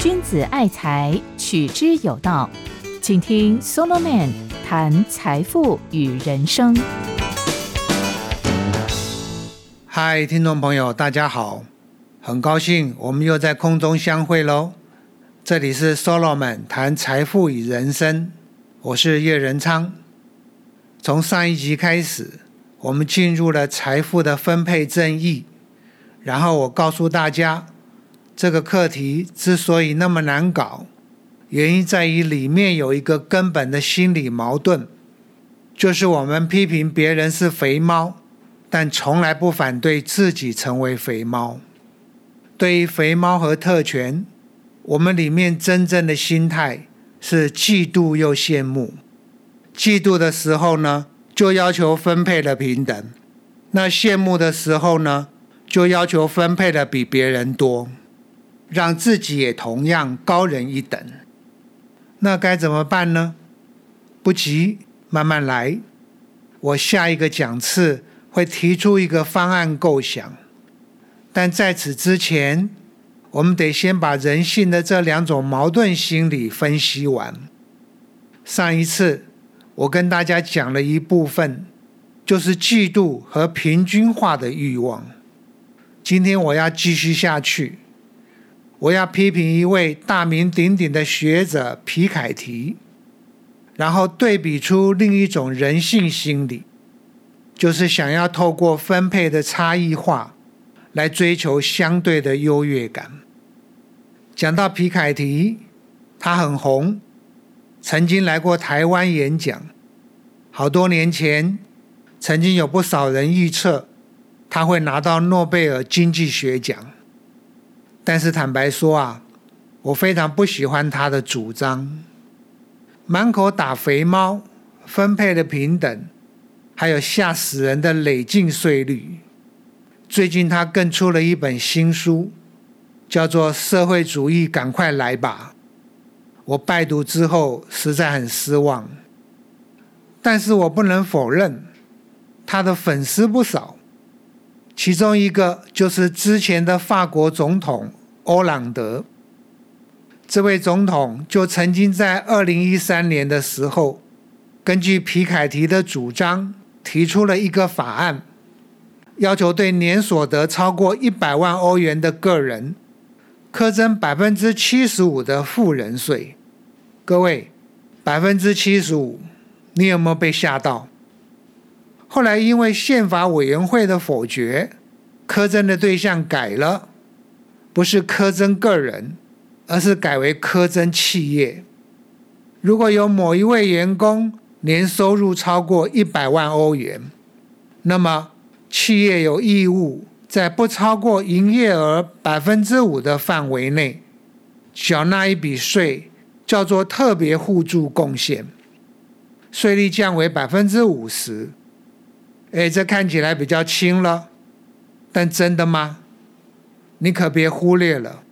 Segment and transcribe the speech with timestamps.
[0.00, 2.50] 君子爱财，取之有道。
[3.00, 4.30] 请听 Solomon
[4.68, 6.76] 谈财富与人生。
[9.86, 11.64] 嗨，听众朋友，大家好，
[12.20, 14.72] 很高兴我们又在空中相会喽。
[15.44, 18.32] 这里是 Solomon 谈财富与人生，
[18.80, 19.92] 我是叶仁昌。
[21.00, 22.40] 从上一集开始，
[22.78, 25.44] 我们进入了财富的分配正义，
[26.22, 27.66] 然后我告诉大家，
[28.36, 30.86] 这个课题之所以那么难搞，
[31.48, 34.86] 原因在于里面有一个根本的心理矛盾，
[35.74, 38.16] 就是我们批评别人是肥猫，
[38.70, 41.60] 但从来不反对自己成为肥猫。
[42.56, 44.24] 对于肥猫和特权，
[44.82, 46.86] 我们里面真正的心态
[47.20, 48.94] 是嫉妒又羡慕。
[49.76, 53.06] 嫉妒的时候呢，就要求分配的平等；
[53.72, 55.28] 那羡慕的时候呢，
[55.72, 57.88] 就要求分配的比别人多，
[58.68, 61.02] 让自己也同样高人一等。
[62.18, 63.34] 那该怎么办呢？
[64.22, 65.78] 不急，慢慢来。
[66.60, 70.36] 我下一个讲次会提出一个方案构想，
[71.32, 72.68] 但在此之前，
[73.30, 77.34] 我们得先把人性的这两种矛盾心理分析完。
[78.44, 79.24] 上一次。
[79.74, 81.64] 我跟大家讲了一部分，
[82.26, 85.06] 就是嫉妒和平均化的欲望。
[86.02, 87.78] 今天我要继续下去，
[88.80, 92.76] 我要批评一位大名鼎鼎的学者皮凯提，
[93.76, 96.64] 然后对比出另一种人性心理，
[97.54, 100.34] 就是想要透过分配的差异化
[100.92, 103.12] 来追求相对的优越感。
[104.34, 105.58] 讲到皮凯提，
[106.18, 107.00] 他很红。
[107.80, 109.66] 曾经来过台湾演讲，
[110.50, 111.58] 好多年前，
[112.20, 113.88] 曾经有不少人预测
[114.54, 116.76] 他会拿到诺贝尔经济学奖。
[118.04, 119.22] 但是坦白说啊，
[119.80, 122.00] 我非常不喜欢他的主张，
[123.06, 124.42] 满口打肥猫、
[124.84, 126.04] 分配的平等，
[126.76, 129.20] 还有吓死人的累进税率。
[130.06, 132.30] 最近他更出了一本新书，
[133.08, 135.54] 叫做《社会主义赶快来吧》。
[136.44, 138.86] 我拜读之后实在很失望，
[140.20, 141.64] 但是我不能否认
[142.44, 143.76] 他的粉丝不少，
[144.74, 147.92] 其中一个就是之前的法国总统
[148.24, 149.04] 欧朗德。
[150.26, 154.00] 这位总统就曾经在二零一三年的时候，
[154.64, 158.22] 根据皮凯提的主张提出了一个法案，
[159.18, 162.74] 要求对年所得超过一百万欧元的个人。
[163.52, 166.36] 苛征百分之七十五的富人税，
[167.04, 167.50] 各位，
[168.02, 169.20] 百分之七十五，
[169.74, 170.88] 你有没有被吓到？
[172.14, 174.68] 后来因为宪法委员会的否决，
[175.26, 176.90] 苛征的对象改了，
[177.72, 179.16] 不是苛征个人，
[179.66, 181.64] 而是改为苛征企业。
[182.60, 184.30] 如果有某一位员工
[184.60, 187.00] 年收入超过一百万欧元，
[187.84, 188.32] 那么
[188.68, 190.04] 企业有义务。
[190.28, 194.02] 在不超过营业额百分之五的范围内，
[194.74, 196.10] 缴纳一笔税，
[196.44, 198.46] 叫做特别互助贡献，
[199.50, 201.48] 税率降为百分之五十。
[202.52, 204.28] 哎，这看起来比较轻了，
[205.10, 205.98] 但真的吗？
[206.98, 208.22] 你可别忽略了，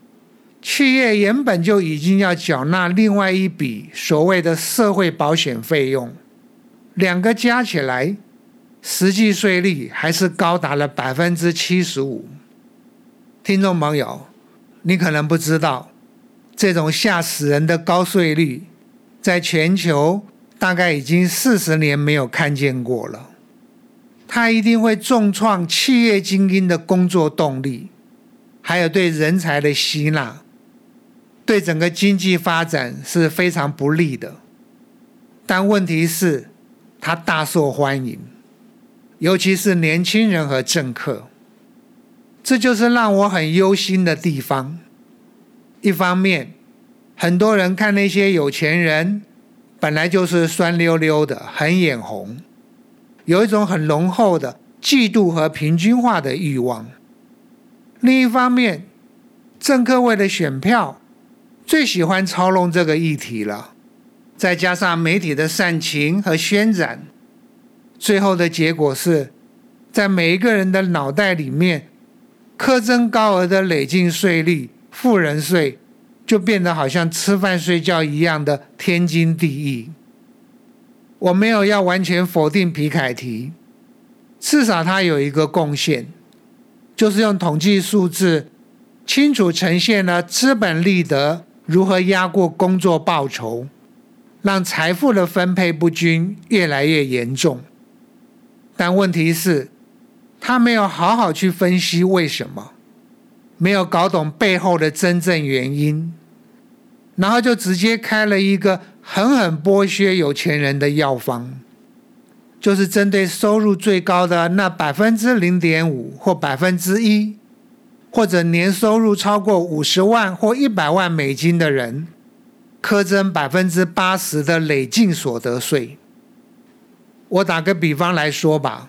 [0.62, 6.12] 企业原本就已经要缴纳另外一笔所谓的社会保险费用，
[6.94, 8.16] 两个加起来。
[8.82, 12.26] 实际税率还是高达了百分之七十五。
[13.42, 14.26] 听众朋友，
[14.82, 15.90] 你可能不知道，
[16.56, 18.62] 这种吓死人的高税率，
[19.20, 20.22] 在全球
[20.58, 23.29] 大概已经四十年没有看见过了。
[24.32, 27.88] 它一定会重创企业精英的工作动力，
[28.62, 30.42] 还有对人才的吸纳，
[31.44, 34.36] 对整个经济发展是非常不利的。
[35.44, 36.48] 但问题是，
[37.00, 38.20] 它大受欢迎。
[39.18, 41.26] 尤其是年轻人和政客，
[42.40, 44.78] 这就是让我很忧心的地方。
[45.80, 46.52] 一方面，
[47.16, 49.22] 很多人看那些有钱人，
[49.80, 52.38] 本来就是酸溜溜的，很眼红，
[53.30, 56.86] 有一种很浓厚的嫉妒和平均化的欲望；
[58.00, 58.88] 另一方面，
[59.60, 61.00] 政客为了选票，
[61.64, 63.70] 最喜欢操弄这个议题了，
[64.36, 67.06] 再加上媒体的煽情和渲染。
[67.96, 69.32] 最后的结果是，
[69.92, 71.86] 在每一个人的脑袋里面，
[72.58, 75.78] 苛征高额的累进税率、富人税，
[76.26, 79.90] 就变得好像吃饭睡觉一样的天经地义。
[81.20, 83.52] 我没有要完全否定皮凯提，
[84.40, 86.06] 至少他有一个贡献，
[86.96, 88.48] 就是用统计数字
[89.06, 93.66] 清楚呈现了资本利得如何压过工作报酬，
[94.40, 97.60] 让财富的分配不均越来越严重。
[98.74, 99.68] 但问题是，
[100.40, 102.72] 他没有好好去分析为什么，
[103.58, 106.14] 没有搞懂背后的真正原因，
[107.16, 108.80] 然后就直接开了一个
[109.12, 111.50] 狠狠剥削有钱人的药方，
[112.60, 117.36] 就是针对收入最高的那百分之零点五或百分之一，
[118.12, 122.06] 或者年收入超过五十万或一百万美金的人，
[122.80, 125.98] 苛征百分之八十的累进所得税。
[127.28, 128.88] 我打个比方来说吧，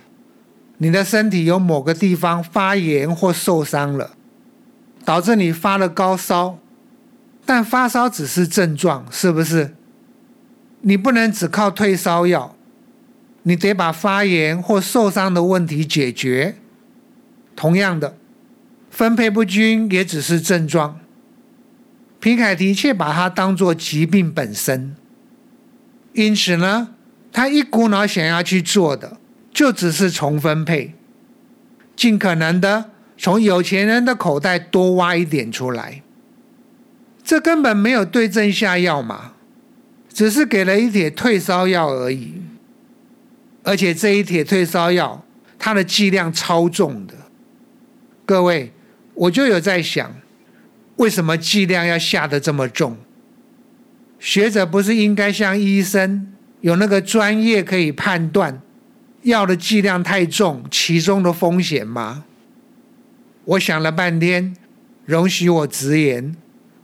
[0.77, 4.11] 你的身体有某个地方发炎或受伤了，
[5.03, 6.59] 导致你发了高烧，
[7.43, 9.73] 但发烧只是症状，是不是？
[10.81, 12.55] 你不能只靠退烧药，
[13.43, 16.55] 你得把发炎或受伤的问题解决。
[17.55, 18.15] 同样的，
[18.89, 20.99] 分配不均也只是症状，
[22.19, 24.95] 皮凯提却把它当作疾病本身。
[26.13, 26.89] 因此呢？
[27.33, 29.17] 他一股脑想要去做的，
[29.53, 30.95] 就只是重分配，
[31.95, 36.01] 尽可能的从有钱人的口袋多挖一点出来。
[37.23, 39.35] 这根本没有对症下药嘛，
[40.13, 42.33] 只是给了一帖退烧药而已。
[43.63, 45.23] 而且这一帖退烧药，
[45.59, 47.13] 它的剂量超重的。
[48.25, 48.71] 各位，
[49.13, 50.15] 我就有在想，
[50.95, 52.97] 为什么剂量要下的这么重？
[54.19, 56.27] 学者不是应该像医生？
[56.61, 58.61] 有那个专业可以判断
[59.23, 62.25] 药的剂量太重，其中的风险吗？
[63.45, 64.55] 我想了半天，
[65.05, 66.35] 容许我直言，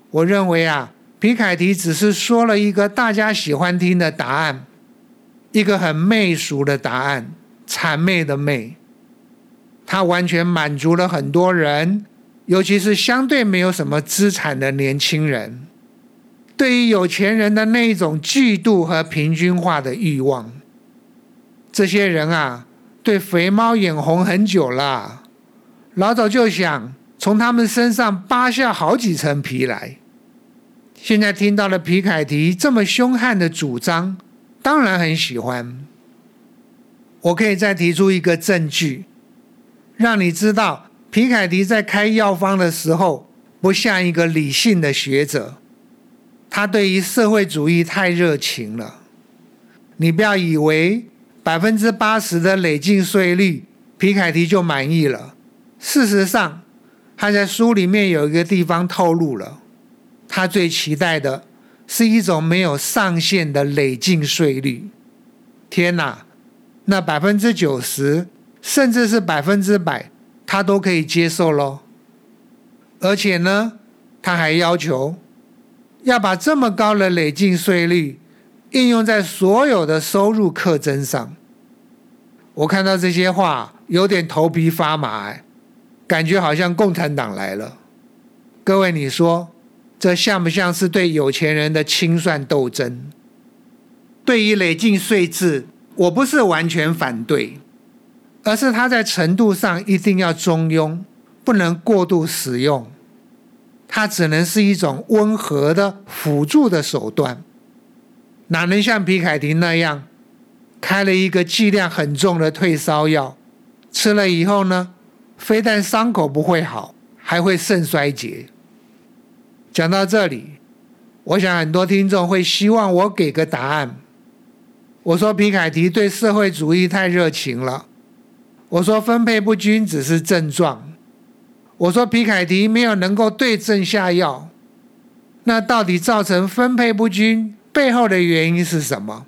[0.09, 4.65] 我认为啊，皮凯提只是说了一个大家喜欢听的答案，
[5.51, 7.31] 一个很媚俗的答案，
[7.67, 8.77] 谄媚的媚。
[9.85, 12.05] 他完全满足了很多人，
[12.45, 15.65] 尤其是相对没有什么资产的年轻人。
[16.55, 20.51] 对于有钱人的那一种嫉妒和平均化的欲望，
[21.71, 22.67] 这些人啊，
[23.01, 25.23] 对肥猫眼红很久了，
[25.95, 29.97] 老早就想从他们身上扒下好几层皮来。
[30.99, 34.17] 现在听到了皮凯迪这么凶悍的主张，
[34.61, 35.85] 当然很喜欢。
[37.21, 39.05] 我可以再提出一个证据，
[39.95, 43.29] 让你知道皮凯迪在开药方的时候，
[43.61, 45.57] 不像一个理性的学者。
[46.49, 49.01] 他对于社会主义太热情了，
[49.97, 51.05] 你不要以为
[51.44, 53.65] 百分之八十的累进税率，
[53.97, 55.35] 皮凯迪就满意了。
[55.79, 56.61] 事实上，
[57.15, 59.59] 他在书里面有一个地方透露了，
[60.27, 61.44] 他最期待的
[61.85, 64.89] 是一种没有上限的累进税率。
[65.69, 66.25] 天哪，
[66.85, 68.27] 那百分之九十，
[68.62, 70.12] 甚至是百分之百，
[70.45, 71.79] 他都可以接受喽。
[73.00, 73.74] 而且呢，
[74.21, 75.15] 他还要求。
[76.03, 78.18] 要把这么高的累进税率
[78.71, 81.35] 应用在所有的收入课征上，
[82.53, 85.44] 我看到这些话有点头皮发麻，哎
[86.06, 87.77] 感觉好像共产党来了。
[88.63, 89.50] 各位，你说
[89.99, 93.05] 这像不像是对有钱人的清算斗争？
[94.23, 95.65] 对于累进税制，
[95.95, 97.59] 我不是完全反对，
[98.44, 100.99] 而是它在程度上一定要中庸，
[101.44, 102.91] 不能过度使用。
[103.88, 107.42] 它只能是一种温和的辅助的手段，
[108.47, 110.04] 哪能像皮凯廷那样
[110.81, 113.37] 开了一个剂量很重的退烧药，
[113.92, 114.94] 吃了以后呢，
[115.37, 118.47] 非但伤口不会好，还会肾衰竭。
[119.77, 120.53] 讲到这里，
[121.23, 123.95] 我想很多听众会希望我给个答案。
[125.03, 127.85] 我说皮凯迪对社会主义太热情了，
[128.69, 130.91] 我说分配不均只是症状。
[131.77, 134.49] 我说皮凯迪没有能够对症下药，
[135.43, 139.27] 那到底造成分配不均背后的原因是什么？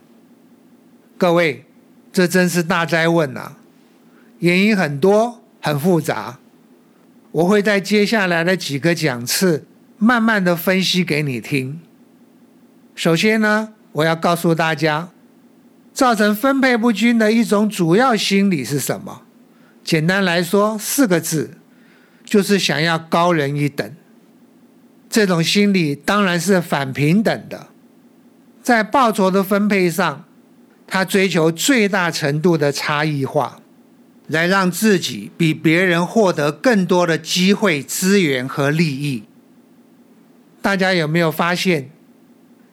[1.19, 1.63] 各位，
[2.11, 3.57] 这真是大灾问啊！
[4.39, 6.39] 原因很多，很复杂。
[7.33, 9.67] 我会在接下来的几个讲次
[9.99, 11.79] 慢慢的分析给你听。
[12.95, 15.09] 首先呢，我要告诉大家，
[15.93, 19.21] 造成分配不均的一种主要心理是什么？
[19.83, 21.51] 简单来说，四个字。
[22.25, 23.91] 就是想要高人一等，
[25.09, 27.69] 这种心理当然是反平等的。
[28.61, 30.25] 在报酬的分配上，
[30.85, 33.59] 他追求最大程度的差异化，
[34.27, 39.23] 来让自己比别人获得更多的机会、资源和利益。
[40.61, 41.89] 大家有没有发现，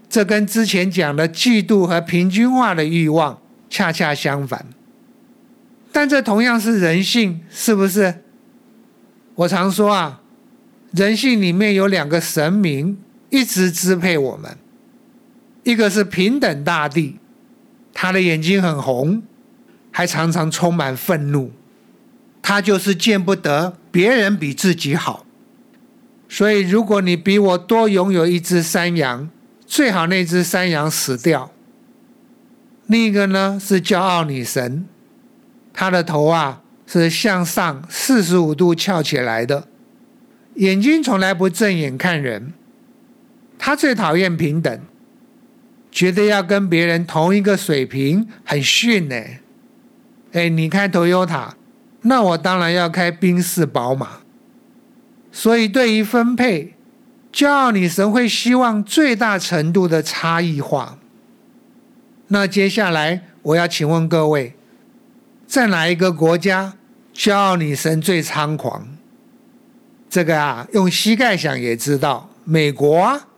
[0.09, 4.66] 这跟之前讲的嫉妒和平均化的欲望恰恰相反？
[5.93, 8.23] 但这同样是人性，是不是？
[9.35, 10.23] 我常说啊，
[10.93, 14.57] 人性里面有两个神明一直支配我们，
[15.62, 17.19] 一个是平等大地，
[17.93, 19.23] 他的眼睛很红，
[19.90, 21.52] 还常常充满愤怒，
[22.40, 25.25] 他就是见不得别人比自己好，
[26.28, 29.28] 所以如果你比我多拥有一只山羊，
[29.66, 31.52] 最好那只山羊死掉。
[32.87, 34.87] 另一个呢是骄傲女神，
[35.73, 39.68] 她的头啊是向上四十五度翘起来的。
[40.54, 42.52] 眼睛从来不正眼看人，
[43.59, 44.80] 她最讨厌平等，
[45.90, 49.16] 觉得要跟别人同一个水平很逊呢。
[50.33, 51.50] 哎，你开 Toyota，
[52.02, 54.21] 那我当然要开宾士宝马。
[55.37, 56.73] 所以对于分配，
[57.31, 60.97] 骄傲女神会希望最大程度的差异化。
[62.28, 64.57] 那接下来我要请问各位，
[65.47, 66.73] 在哪一个国家
[67.14, 68.88] 骄傲女神最猖狂？
[70.09, 73.28] 这个啊，用膝盖想也知道，美国啊，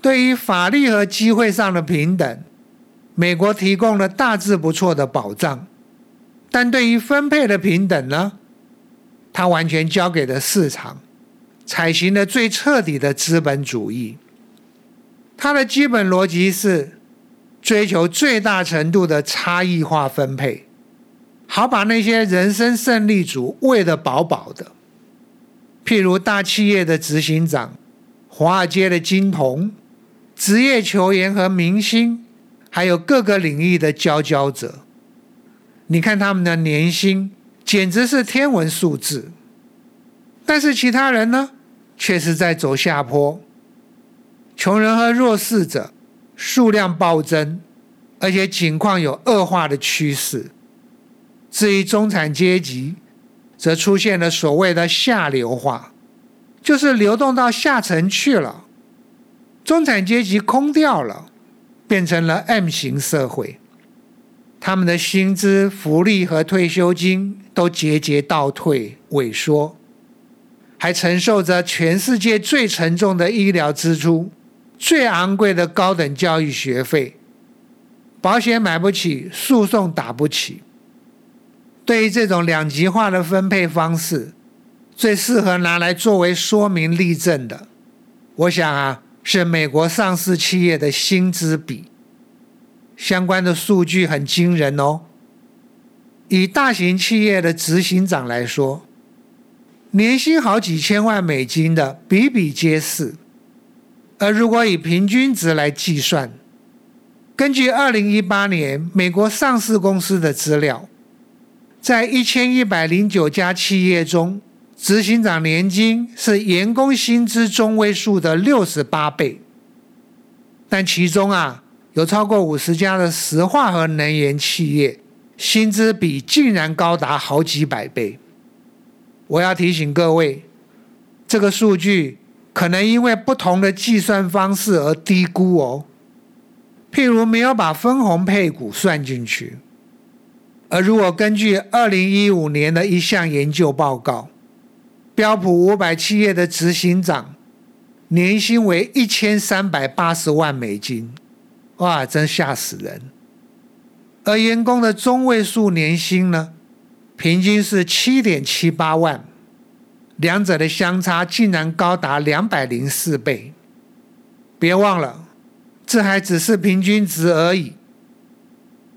[0.00, 2.42] 对于法律和机会上的平等，
[3.14, 5.66] 美国提供了大致不错的保障，
[6.50, 8.38] 但对于分配的平等呢，
[9.32, 11.00] 它完全交给了市场，
[11.64, 14.16] 采行了最彻底的资本主义。
[15.36, 16.98] 它的基本逻辑是
[17.62, 20.66] 追求最大程度的差异化分配，
[21.46, 24.72] 好把那些人生胜利组喂得饱饱的。
[25.84, 27.74] 譬如大企业的执行长、
[28.28, 29.70] 华尔街的金童、
[30.34, 32.24] 职业球员和明星，
[32.68, 34.80] 还有各个领域的佼佼者，
[35.86, 37.30] 你看他们的年薪
[37.68, 39.30] 简直是天文数字。
[40.46, 41.50] 但是其他人呢，
[41.98, 43.42] 却是在走下坡。
[44.56, 45.92] 穷人和弱势者
[46.34, 47.60] 数量暴增，
[48.20, 50.50] 而且情况有恶化的趋势。
[51.50, 52.94] 至于中产阶级，
[53.58, 55.92] 则出现了所谓的下流化，
[56.62, 58.64] 就是流动到下层去了，
[59.62, 61.26] 中产阶级空掉了，
[61.86, 63.60] 变成了 M 型社会，
[64.60, 69.76] 他们的薪资、福利和退休金都节节倒退、萎缩，
[70.78, 74.30] 还承受着全世界最沉重的医疗支出、
[74.76, 77.16] 最昂贵的高等教育学费，
[78.20, 80.62] 保险买不起，诉讼打不起。
[81.84, 84.32] 对于这种两极化的分配方式，
[84.94, 87.68] 最适合拿来作为说明例证的，
[88.34, 91.84] 我想啊，是美国上市企业的薪资比。
[92.98, 95.00] 相关的数据很惊人哦。
[96.28, 98.84] 以大型企业的执行长来说，
[99.92, 103.14] 年薪好几千万美金的比比皆是。
[104.18, 106.32] 而如果以平均值来计算，
[107.36, 110.86] 根据二零一八年美国上市公司的资料。
[111.80, 114.40] 在一千一百零九家企业中，
[114.76, 119.40] 执行长年金是员工薪资中位数的六十八倍。
[120.68, 121.62] 但其中啊，
[121.98, 125.00] 有超过五十家的石化和能源企业，
[125.36, 128.20] 薪资比竟然高达好几百倍。
[129.26, 130.44] 我要提醒各位，
[131.26, 132.18] 这个数据
[132.52, 135.86] 可能因为不同的计算方式而低估哦。
[136.92, 139.56] 譬如没有把分红配股算进去。
[140.68, 144.28] 而如果根据二零一五年的一项研究报告，
[145.16, 147.34] 标普五百企业的执行长
[148.06, 151.10] 年薪为一千三百八十万美金，
[151.78, 153.02] 哇，真吓死人！
[154.24, 156.52] 而员工的中位数年薪呢，
[157.16, 159.24] 平均是七点七八万，
[160.16, 163.52] 两者的相差竟然高达两百零四倍。
[164.58, 165.24] 别忘了，
[165.86, 167.74] 这还只是平均值而已。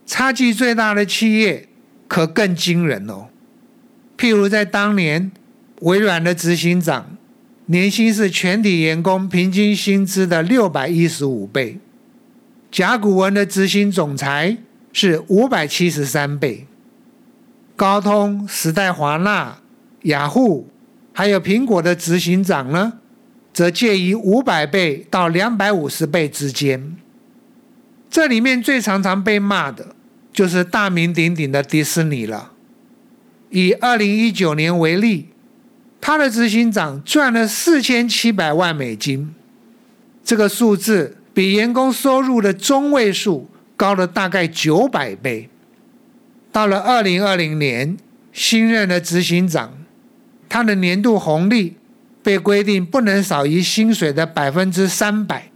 [0.06, 1.70] 差距最大的企业
[2.08, 3.28] 可更惊人哦。
[4.18, 5.32] 譬如在当年，
[5.82, 7.16] 微软的执行长
[7.68, 11.78] 年薪是全体员工平均薪资的六百一十五倍；
[12.72, 14.58] 甲骨文的执行总裁
[14.94, 16.66] 是五百七十三倍；
[17.76, 19.58] 高通、时代华纳、
[20.04, 20.70] 雅虎，
[21.14, 22.94] 还有苹果的执行长呢，
[23.54, 26.96] 则介于五百倍到两百五十倍之间。
[28.10, 29.96] 这里面最常常被骂的。
[30.34, 32.54] 就是大名鼎鼎的迪士尼了。
[33.50, 35.28] 以二零一九年为例，
[36.00, 39.36] 他的执行长赚了四千七百万美金，
[40.24, 45.50] 这个数字比员工收入的中位数高了大概九百倍。
[46.52, 47.98] 到了二零二零年，
[48.34, 49.74] 新任的执行长，
[50.50, 51.78] 他的年度红利
[52.22, 55.50] 被规定不能少于薪水的百分之三百，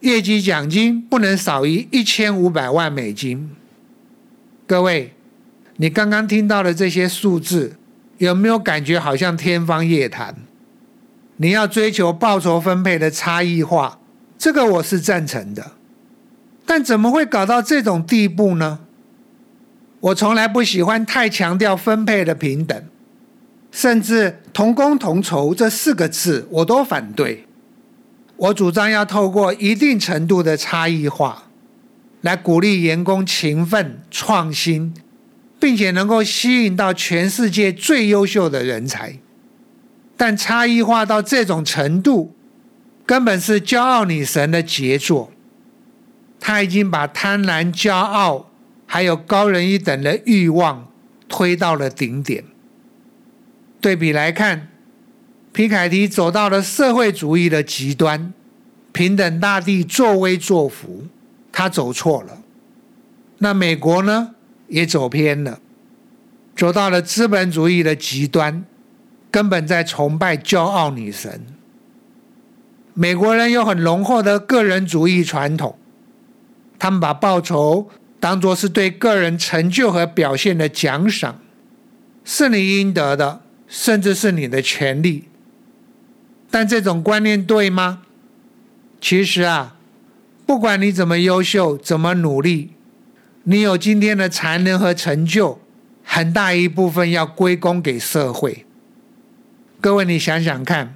[0.00, 3.50] 业绩奖金不能少于一千五百万美金。
[4.66, 5.14] 各位，
[5.76, 7.76] 你刚刚听到的这些数字，
[8.18, 10.36] 有没有感觉好像天方夜谭？
[11.38, 13.98] 你要追求报酬分配的差异化，
[14.40, 15.72] 这个我是赞成的。
[16.64, 18.80] 但怎么会搞到这种地步呢？
[20.00, 22.82] 我从来不喜欢太强调分配的平等，
[23.70, 27.44] 甚至同工同酬这四个字我都反对。
[28.36, 31.50] 我主张要透过一定程度的差异化，
[32.22, 34.94] 来鼓励员工勤奋创新，
[35.58, 39.18] 并且能够吸引到全世界最优秀的人才。
[40.16, 42.34] 但差异化到这种程度，
[43.10, 45.32] 根本是骄傲女神的杰作。
[46.38, 48.48] 他已经把贪婪、骄傲，
[48.86, 50.88] 还有高人一等的欲望
[51.28, 52.44] 推到了顶点。
[53.80, 54.68] 对比来看，
[55.52, 58.32] 皮凯迪走到了社会主义的极端，
[58.92, 61.08] 平等大地作威作福，
[61.50, 62.40] 他走错了。
[63.38, 64.36] 那美国呢，
[64.68, 65.58] 也走偏了，
[66.54, 68.64] 走到了资本主义的极端。
[69.32, 71.44] 根本在崇拜骄傲女神。
[72.94, 75.78] 美国人有很浓厚的个人主义传统，
[76.78, 81.40] 他们把报酬当作是对个人成就和表现的奖赏，
[82.24, 85.24] 是你应得的，甚至是你的权利。
[86.50, 88.02] 但这种观念对吗？
[89.00, 89.76] 其实啊，
[90.44, 92.72] 不管你怎么优秀，怎么努力，
[93.44, 95.60] 你有今天的才能和成就，
[96.04, 98.66] 很大一部分要归功给社会。
[99.80, 100.94] 各位，你想想看，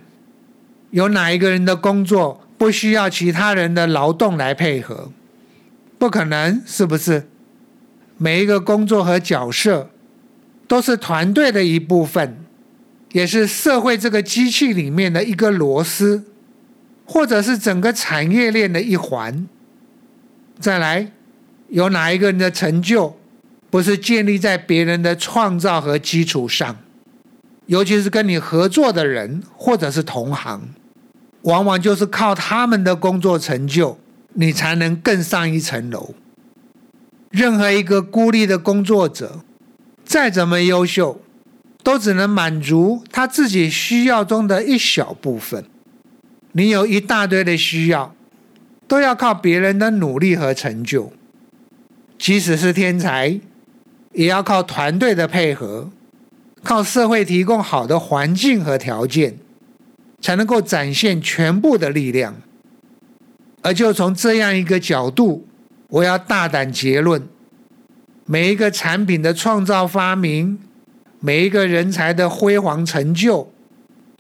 [0.95, 5.11] 有哪一个人的工作不需要其他人的劳动来配合？
[5.99, 7.27] 不可能，是不是？
[8.17, 9.91] 每一个工作和角色
[10.69, 12.37] 都是团队的一部分，
[13.11, 16.23] 也是社会这个机器里面的一个螺丝，
[17.05, 19.49] 或者是整个产业链的一环。
[20.61, 21.11] 再来，
[21.71, 23.19] 有哪一个人的成就
[23.69, 26.77] 不是建立在别人的创造和基础上？
[27.67, 30.69] 尤其是跟你合作的人或者是同行，
[31.45, 33.99] 往往就是靠他们的工作成就，
[34.35, 36.15] 你才能更上一层楼。
[37.31, 39.41] 任何一个孤立的工作者，
[40.05, 41.21] 再怎么优秀，
[41.83, 45.65] 都只能满足他自己需要中的一小部分。
[46.53, 48.15] 你有一大堆的需要，
[48.87, 51.13] 都要靠别人的努力和成就。
[52.17, 53.41] 即使是天才，
[54.13, 55.91] 也要靠团队的配合。
[56.63, 59.37] 靠社会提供好的环境和条件，
[60.25, 62.37] 才能够展现全部的力量。
[63.61, 65.47] 而就从这样一个角度，
[65.89, 67.29] 我要大胆结论：
[68.25, 70.59] 每一个产品的创造发明，
[71.21, 73.53] 每一个人才的辉煌成就，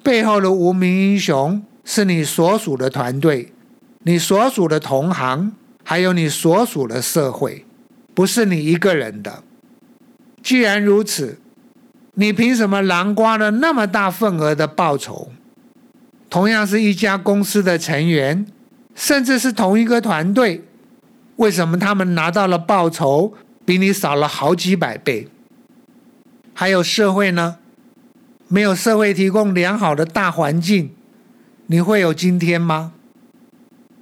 [0.02, 3.54] 背后的无名英雄，是你所属的团队、
[4.02, 7.64] 你所属的同行，还有你所属的社会，
[8.12, 9.42] 不是你一个人的。
[10.42, 11.38] 既然如此。
[12.16, 15.32] 你凭什么囊括了那么大份额的报酬？
[16.34, 18.44] 同样是一家公司的成员，
[18.96, 20.64] 甚至是同一个团队，
[21.36, 25.28] 为什么他们拿到了报酬比你少了好几百倍？
[26.52, 27.58] 还有社会呢？
[28.48, 30.90] 没有社会提供良好的大环境，
[31.68, 32.94] 你会有今天吗？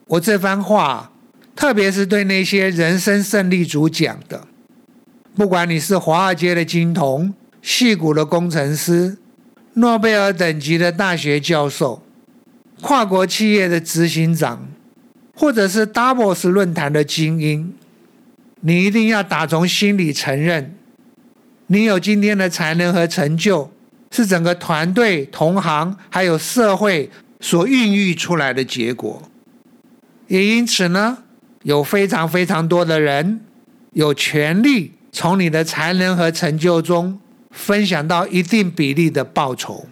[0.07, 1.13] 我这番话，
[1.55, 4.47] 特别是对那些人生胜利组讲的，
[5.37, 7.35] 不管你是华尔街的金童。
[7.61, 9.19] 戏骨的工程师，
[9.75, 12.03] 诺贝尔等级的大学教授，
[12.83, 14.69] 跨国企业的执行长，
[15.35, 17.73] 或者是 Davos 论坛的精英，
[18.61, 20.75] 你一定要打从心里承认，
[21.69, 23.71] 你有今天的才能和成就，
[24.11, 27.09] 是整个团队、同行还有社会
[27.41, 29.23] 所孕育出来的结果。
[30.27, 31.19] 也因此呢，
[31.63, 33.41] 有非常非常多的人
[33.93, 37.19] 有权利从你的才能和成就中。
[37.55, 39.87] 分享到一定比例的报酬。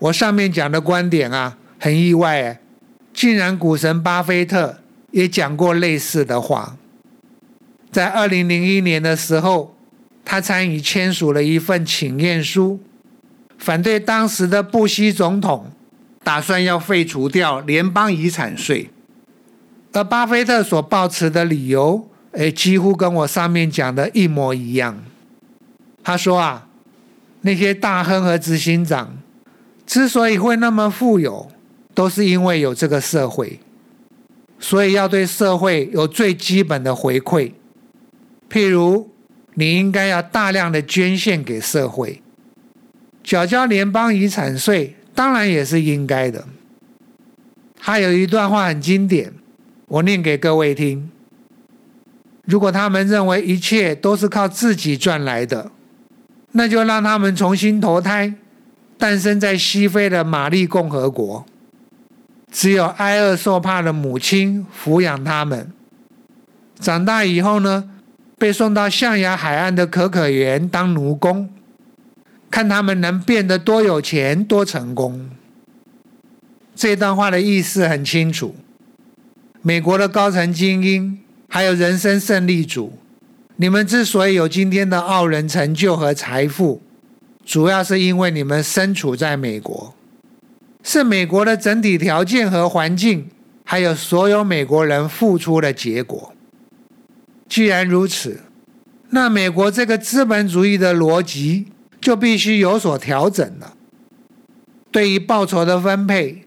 [0.00, 2.60] 我上面讲的观点啊，很意外哎，
[3.12, 4.78] 竟然股神巴菲特
[5.12, 6.76] 也讲过类似的话。
[7.90, 9.74] 在二零零一年的时候，
[10.24, 12.80] 他参与签署了一份请愿书，
[13.56, 15.72] 反对当时的布希总统
[16.22, 18.90] 打算要废除掉联邦遗产税。
[19.94, 25.02] 而巴菲特所抱持的理由，哎，几乎跟我上面讲的一模一样。
[26.04, 26.68] 他说啊，
[27.40, 29.16] 那些大亨和执行长
[29.86, 31.50] 之所以会那么富有，
[31.98, 33.58] 都是因为有这个社会，
[34.60, 37.50] 所以要对社会有最基本的回馈。
[38.48, 39.10] 譬如，
[39.54, 42.22] 你应该要大量的捐献给社会，
[43.24, 46.46] 缴交联邦遗产税，当然也是应该的。
[47.80, 49.32] 还有一段话很经典，
[49.88, 51.10] 我念给各位听：
[52.44, 55.72] 如果他们认为一切都是靠自己赚来的，
[56.52, 58.34] 那就让他们重新投胎，
[58.96, 61.44] 诞生在西非的玛丽共和国，
[62.50, 65.72] 只有挨饿受怕的母亲抚养他们。
[66.80, 67.90] 长大以后呢，
[68.38, 71.50] 被送到象牙海岸的可可园当奴工，
[72.50, 75.28] 看他们能变得多有钱、多成功。
[76.74, 78.54] 这段话的意思很清楚：
[79.60, 82.96] 美国的高层精英，还有人生胜利组，
[83.56, 86.80] 你们之所以有今天的傲人成就和财富，
[87.44, 89.92] 主要是因为你们身处在美国，
[90.82, 93.28] 是美国的整体条件和环境，
[93.64, 96.32] 还有所有美国人付出的结果。
[97.48, 98.40] 既然如此，
[99.10, 101.66] 那美国这个资本主义的逻辑
[102.00, 103.74] 就必须有所调整了。
[104.90, 106.44] 对于报酬的分配，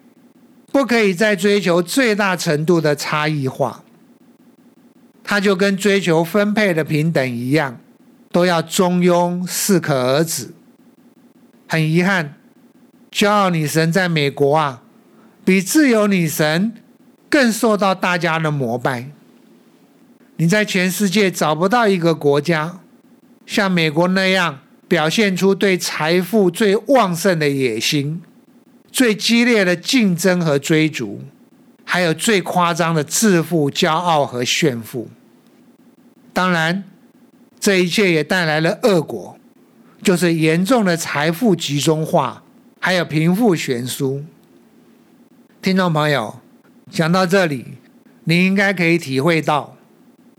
[0.72, 3.84] 不可以再追求最大程度的差异化，
[5.24, 7.80] 它就跟追求分配的平等一样，
[8.32, 10.54] 都要中庸、适可而止。
[11.68, 12.36] 很遗憾，
[13.12, 14.82] 骄傲女神在美国啊，
[15.44, 16.74] 比自由女神
[17.30, 19.10] 更受到大家的膜拜。
[20.38, 22.80] 你在全世界找不到一个国家
[23.46, 28.22] 像美国那样表现出对财富最旺盛的野心、
[28.92, 31.22] 最激烈的竞争和追逐，
[31.84, 35.10] 还有最夸张的自负、骄傲和炫富。
[36.34, 36.84] 当然，
[37.60, 39.38] 这一切也带来了恶果，
[40.02, 42.41] 就是严重的财富集中化，
[42.84, 44.24] 还有贫富悬殊。
[45.62, 46.40] 听众朋友，
[46.90, 47.78] 讲到这里，
[48.24, 49.78] 你应该可以体会到。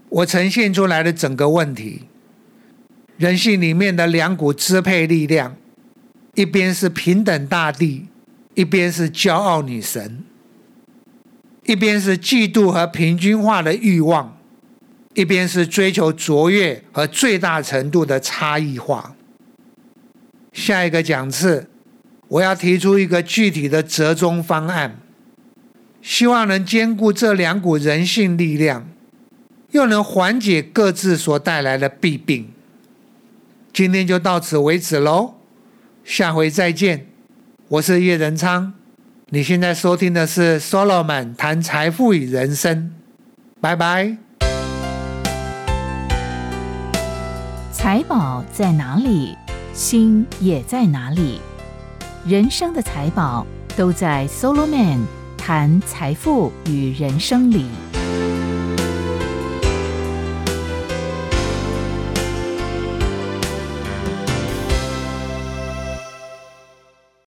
[0.09, 2.02] 我呈现出来的整个问题，
[3.16, 5.55] 人性里面的两股支配力量，
[6.35, 8.09] 一边是平等大地，
[8.55, 10.24] 一边是骄傲女神；
[11.64, 14.37] 一边是嫉妒和平均化的欲望，
[15.14, 19.14] 一边是追求卓越和最大程度的差异化。
[20.52, 21.70] 下一个讲次，
[22.32, 24.96] 我要提出一个具体的折中方案，
[26.00, 28.88] 希望能兼顾这两股人性力量。
[29.72, 32.50] 又能缓解各自所带来的弊病。
[33.72, 35.34] 今天就到此为止喽，
[36.04, 37.06] 下回再见。
[37.68, 38.72] 我是叶仁昌，
[39.28, 42.92] 你现在收听的是 Solomon 谈财富与人生，
[43.60, 44.16] 拜拜。
[47.72, 49.36] 财宝在哪里，
[49.72, 51.40] 心也在哪里。
[52.24, 53.44] 人生的财宝
[53.76, 55.04] 都在 Solo Man
[55.37, 57.66] 谈财富与人生里。